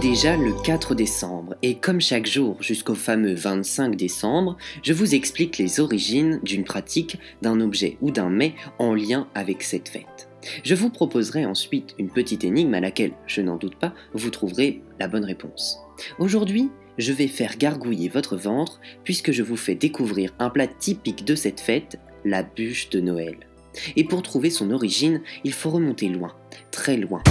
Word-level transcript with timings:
déjà 0.00 0.36
le 0.36 0.52
4 0.52 0.94
décembre 0.94 1.54
et 1.62 1.76
comme 1.76 2.00
chaque 2.00 2.26
jour 2.26 2.56
jusqu'au 2.62 2.94
fameux 2.94 3.34
25 3.34 3.94
décembre, 3.94 4.56
je 4.82 4.92
vous 4.92 5.14
explique 5.14 5.58
les 5.58 5.80
origines 5.80 6.40
d'une 6.42 6.64
pratique, 6.64 7.18
d'un 7.42 7.60
objet 7.60 7.96
ou 8.00 8.10
d'un 8.10 8.28
mets 8.28 8.54
en 8.78 8.94
lien 8.94 9.28
avec 9.34 9.62
cette 9.62 9.88
fête. 9.88 10.28
Je 10.64 10.74
vous 10.74 10.90
proposerai 10.90 11.44
ensuite 11.44 11.94
une 11.98 12.10
petite 12.10 12.44
énigme 12.44 12.74
à 12.74 12.80
laquelle, 12.80 13.12
je 13.26 13.42
n'en 13.42 13.56
doute 13.56 13.76
pas, 13.76 13.94
vous 14.14 14.30
trouverez 14.30 14.82
la 14.98 15.08
bonne 15.08 15.24
réponse. 15.24 15.78
Aujourd'hui, 16.18 16.70
je 16.98 17.12
vais 17.12 17.28
faire 17.28 17.58
gargouiller 17.58 18.08
votre 18.08 18.36
ventre 18.36 18.80
puisque 19.04 19.32
je 19.32 19.42
vous 19.42 19.56
fais 19.56 19.74
découvrir 19.74 20.32
un 20.38 20.50
plat 20.50 20.66
typique 20.66 21.24
de 21.24 21.34
cette 21.34 21.60
fête, 21.60 21.98
la 22.24 22.42
bûche 22.42 22.90
de 22.90 23.00
Noël. 23.00 23.36
Et 23.96 24.04
pour 24.04 24.22
trouver 24.22 24.50
son 24.50 24.70
origine, 24.70 25.20
il 25.44 25.52
faut 25.52 25.70
remonter 25.70 26.08
loin, 26.08 26.32
très 26.70 26.96
loin. 26.96 27.22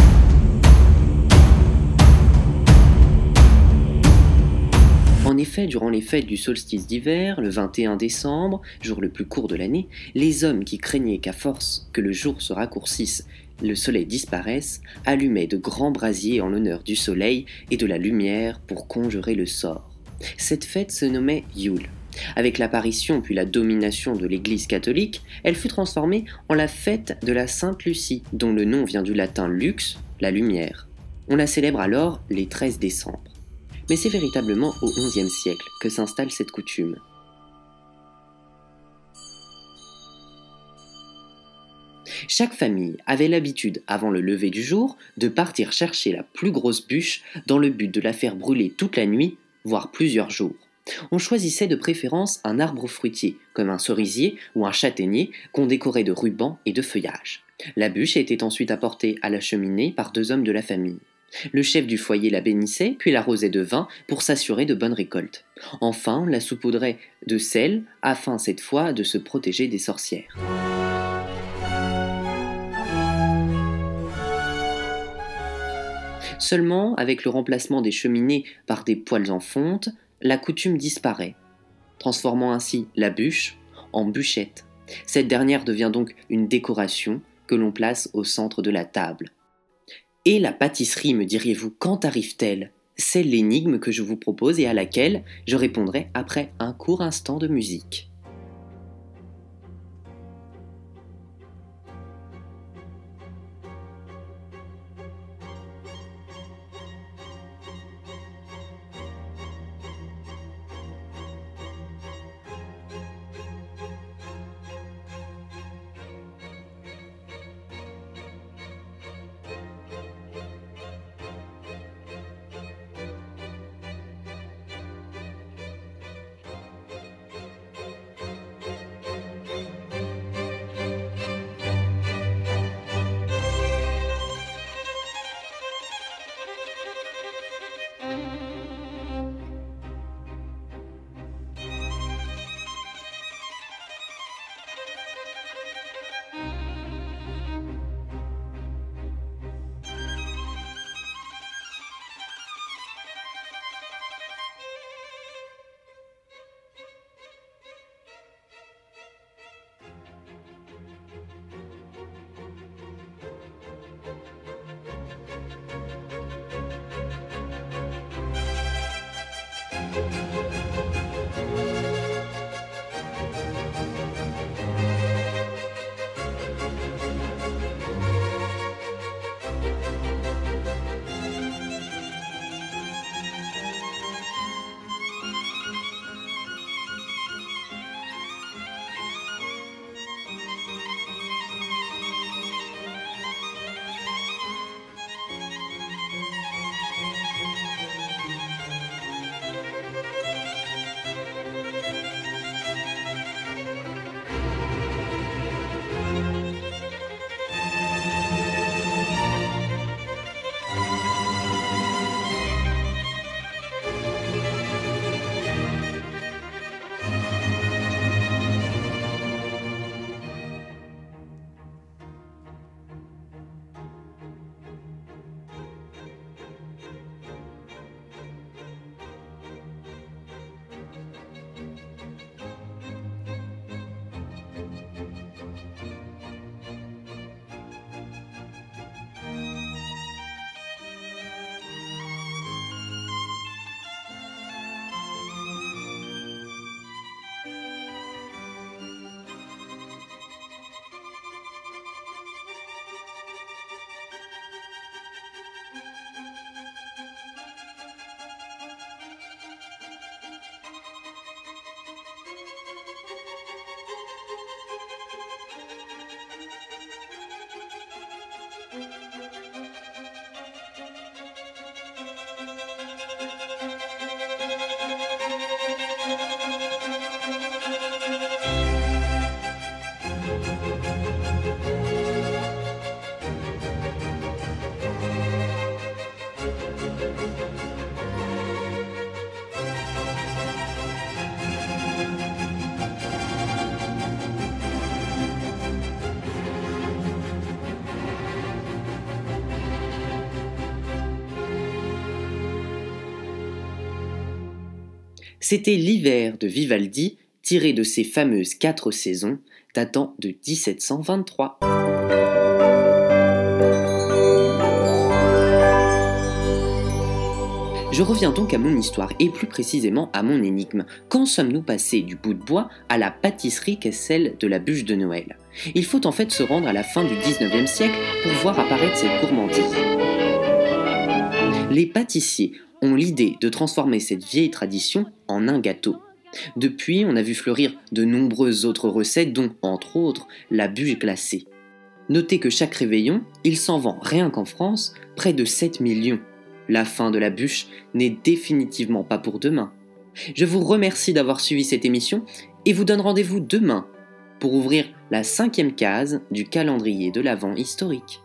En 5.26 5.38
effet, 5.38 5.66
durant 5.66 5.90
les 5.90 6.02
fêtes 6.02 6.28
du 6.28 6.38
solstice 6.38 6.86
d'hiver, 6.86 7.42
le 7.42 7.50
21 7.50 7.96
décembre, 7.96 8.62
jour 8.82 9.02
le 9.02 9.10
plus 9.10 9.26
court 9.26 9.48
de 9.48 9.56
l'année, 9.56 9.88
les 10.14 10.44
hommes 10.44 10.64
qui 10.64 10.78
craignaient 10.78 11.18
qu'à 11.18 11.34
force 11.34 11.90
que 11.94 12.02
le 12.02 12.12
jour 12.12 12.44
se 12.44 12.54
raccourcisse, 12.54 13.26
le 13.64 13.74
soleil 13.74 14.06
disparaisse, 14.06 14.82
allumaient 15.04 15.48
de 15.48 15.58
grands 15.58 15.90
brasiers 15.90 16.42
en 16.42 16.50
l'honneur 16.50 16.84
du 16.84 16.96
soleil 16.96 17.48
et 17.72 17.78
de 17.78 17.88
la 17.88 17.98
lumière 17.98 18.60
pour 18.68 18.88
conjurer 18.88 19.34
le 19.34 19.48
sort. 19.48 19.90
Cette 20.38 20.64
fête 20.64 20.92
se 20.92 21.06
nommait 21.06 21.44
Yule. 21.56 21.90
Avec 22.36 22.60
l'apparition 22.60 23.20
puis 23.20 23.34
la 23.34 23.46
domination 23.46 24.16
de 24.16 24.28
l'Église 24.28 24.68
catholique, 24.68 25.24
elle 25.44 25.56
fut 25.56 25.70
transformée 25.70 26.26
en 26.50 26.54
la 26.54 26.68
fête 26.68 27.18
de 27.26 27.34
la 27.34 27.48
Sainte 27.48 27.84
Lucie, 27.84 28.22
dont 28.32 28.54
le 28.54 28.64
nom 28.64 28.86
vient 28.86 29.02
du 29.02 29.16
latin 29.16 29.48
lux, 29.48 29.98
la 30.22 30.30
lumière. 30.30 30.88
On 31.30 31.36
la 31.36 31.48
célèbre 31.48 31.80
alors 31.80 32.22
les 32.30 32.46
13 32.46 32.78
décembre 32.78 33.35
mais 33.90 33.96
c'est 33.96 34.10
véritablement 34.10 34.74
au 34.82 34.92
XIe 34.92 35.30
siècle 35.30 35.68
que 35.82 35.90
s'installe 35.90 36.32
cette 36.32 36.52
coutume. 36.52 36.98
Chaque 42.28 42.54
famille 42.54 42.98
avait 43.06 43.28
l'habitude, 43.28 43.84
avant 43.88 44.10
le 44.10 44.22
lever 44.22 44.50
du 44.50 44.64
jour, 44.64 44.98
de 45.18 45.28
partir 45.28 45.72
chercher 45.72 46.12
la 46.12 46.24
plus 46.24 46.52
grosse 46.52 46.86
bûche 46.86 47.22
dans 47.46 47.58
le 47.58 47.70
but 47.70 47.94
de 47.94 48.02
la 48.02 48.14
faire 48.14 48.36
brûler 48.36 48.72
toute 48.72 48.98
la 48.98 49.06
nuit, 49.06 49.38
voire 49.64 49.92
plusieurs 49.92 50.30
jours. 50.30 50.56
On 51.12 51.18
choisissait 51.18 51.68
de 51.68 51.76
préférence 51.76 52.42
un 52.44 52.60
arbre 52.60 52.88
fruitier, 52.88 53.38
comme 53.54 53.70
un 53.70 53.80
cerisier 53.80 54.38
ou 54.56 54.66
un 54.66 54.72
châtaignier, 54.72 55.32
qu'on 55.52 55.66
décorait 55.66 56.04
de 56.04 56.12
rubans 56.12 56.58
et 56.66 56.74
de 56.74 56.82
feuillages. 56.82 57.44
La 57.76 57.90
bûche 57.90 58.18
était 58.18 58.44
ensuite 58.44 58.72
apportée 58.72 59.18
à 59.22 59.30
la 59.30 59.40
cheminée 59.40 59.92
par 59.92 60.12
deux 60.12 60.32
hommes 60.32 60.44
de 60.44 60.52
la 60.52 60.62
famille. 60.62 61.00
Le 61.52 61.62
chef 61.62 61.88
du 61.88 61.98
foyer 61.98 62.30
la 62.30 62.42
bénissait, 62.42 62.96
puis 62.98 63.12
l'arrosait 63.12 63.50
de 63.50 63.62
vin 63.62 63.88
pour 64.08 64.22
s'assurer 64.22 64.66
de 64.66 64.74
bonnes 64.74 64.94
récoltes. 64.94 65.46
Enfin, 65.82 66.20
on 66.24 66.26
la 66.26 66.40
saupoudrait 66.40 66.98
de 67.28 67.38
sel, 67.38 67.84
afin 68.02 68.38
cette 68.38 68.62
fois 68.62 68.94
de 68.94 69.04
se 69.04 69.18
protéger 69.18 69.68
des 69.68 69.80
sorcières. 69.80 70.36
Seulement, 76.40 76.96
avec 76.96 77.24
le 77.24 77.32
remplacement 77.32 77.82
des 77.82 77.92
cheminées 77.92 78.44
par 78.68 78.84
des 78.84 78.96
poêles 78.96 79.32
en 79.32 79.40
fonte, 79.40 79.90
la 80.22 80.38
coutume 80.38 80.78
disparaît, 80.78 81.36
transformant 81.98 82.52
ainsi 82.52 82.88
la 82.96 83.10
bûche 83.10 83.58
en 83.94 84.06
bûchette. 84.06 84.66
Cette 85.06 85.28
dernière 85.28 85.64
devient 85.64 85.90
donc 85.92 86.16
une 86.30 86.48
décoration 86.48 87.22
que 87.48 87.56
l'on 87.56 87.72
place 87.72 88.10
au 88.14 88.24
centre 88.24 88.62
de 88.62 88.70
la 88.70 88.86
table. 88.86 89.32
Et 90.28 90.40
la 90.40 90.52
pâtisserie, 90.52 91.14
me 91.14 91.24
diriez-vous, 91.24 91.70
quand 91.78 92.04
arrive-t-elle? 92.04 92.72
C'est 92.98 93.22
l'énigme 93.22 93.78
que 93.78 93.92
je 93.92 94.02
vous 94.02 94.18
propose 94.18 94.60
et 94.60 94.66
à 94.66 94.74
laquelle 94.74 95.24
je 95.48 95.56
répondrai 95.56 96.10
après 96.16 96.52
un 96.58 96.74
court 96.74 97.04
instant 97.04 97.38
de 97.38 97.48
musique. 97.48 98.10
C'était 305.40 305.76
l'hiver 305.76 306.38
de 306.38 306.48
Vivaldi, 306.48 307.18
tiré 307.42 307.74
de 307.74 307.84
ses 307.84 308.04
fameuses 308.04 308.56
quatre 308.56 308.92
saisons, 308.92 309.38
datant 309.74 310.16
de 310.20 310.30
1723. 310.30 311.60
Je 317.92 318.02
reviens 318.02 318.32
donc 318.32 318.54
à 318.54 318.58
mon 318.58 318.78
histoire 318.78 319.14
et 319.20 319.30
plus 319.30 319.48
précisément 319.48 320.10
à 320.12 320.22
mon 320.22 320.44
énigme. 320.44 320.86
Quand 321.08 321.26
sommes-nous 321.26 321.62
passés 321.62 322.02
du 322.02 322.18
bout 322.18 322.34
de 322.34 322.44
bois 322.44 322.68
à 322.90 322.98
la 322.98 323.10
pâtisserie 323.10 323.80
qu'est 323.80 323.94
celle 323.94 324.36
de 324.38 324.48
la 324.48 324.60
bûche 324.60 324.84
de 324.84 324.96
Noël? 324.96 325.38
Il 325.76 325.86
faut 325.86 326.06
en 326.06 326.12
fait 326.12 326.30
se 326.32 326.44
rendre 326.44 326.68
à 326.68 326.74
la 326.74 326.84
fin 326.84 327.06
du 327.06 327.14
19e 327.14 327.68
siècle 327.68 327.96
pour 328.22 328.34
voir 328.42 328.60
apparaître 328.60 328.98
cette 328.98 329.22
gourmandise. 329.22 329.64
Les 331.72 331.86
pâtissiers 331.86 332.54
l'idée 332.94 333.38
de 333.42 333.50
transformer 333.50 334.00
cette 334.00 334.24
vieille 334.24 334.52
tradition 334.52 335.06
en 335.28 335.48
un 335.48 335.60
gâteau. 335.60 335.96
Depuis, 336.56 337.06
on 337.06 337.16
a 337.16 337.22
vu 337.22 337.34
fleurir 337.34 337.74
de 337.92 338.04
nombreuses 338.04 338.66
autres 338.66 338.90
recettes, 338.90 339.34
dont, 339.34 339.56
entre 339.62 339.96
autres, 339.96 340.28
la 340.52 340.68
bûche 340.68 341.00
glacée. 341.00 341.46
Notez 342.10 342.40
que 342.40 342.50
chaque 342.50 342.76
réveillon, 342.76 343.24
il 343.44 343.58
s'en 343.58 343.80
vend 343.80 343.98
rien 344.02 344.30
qu'en 344.30 344.46
France 344.46 344.94
près 345.16 345.34
de 345.34 345.46
7 345.46 345.80
millions. 345.80 346.20
La 346.70 346.86
fin 346.86 347.10
de 347.10 347.18
la 347.18 347.30
bûche 347.30 347.68
n'est 347.94 348.16
définitivement 348.24 349.04
pas 349.04 349.18
pour 349.18 349.40
demain. 349.40 349.72
Je 350.36 350.46
vous 350.46 350.62
remercie 350.62 351.14
d'avoir 351.14 351.40
suivi 351.40 351.64
cette 351.64 351.86
émission 351.86 352.24
et 352.66 352.74
vous 352.74 352.86
donne 352.86 353.02
rendez-vous 353.02 353.40
demain 353.40 353.88
pour 354.40 354.54
ouvrir 354.54 354.86
la 355.12 355.24
cinquième 355.24 355.74
case 355.74 356.22
du 356.32 356.46
calendrier 356.46 357.12
de 357.12 357.22
l'Avent 357.22 357.56
historique. 357.56 358.22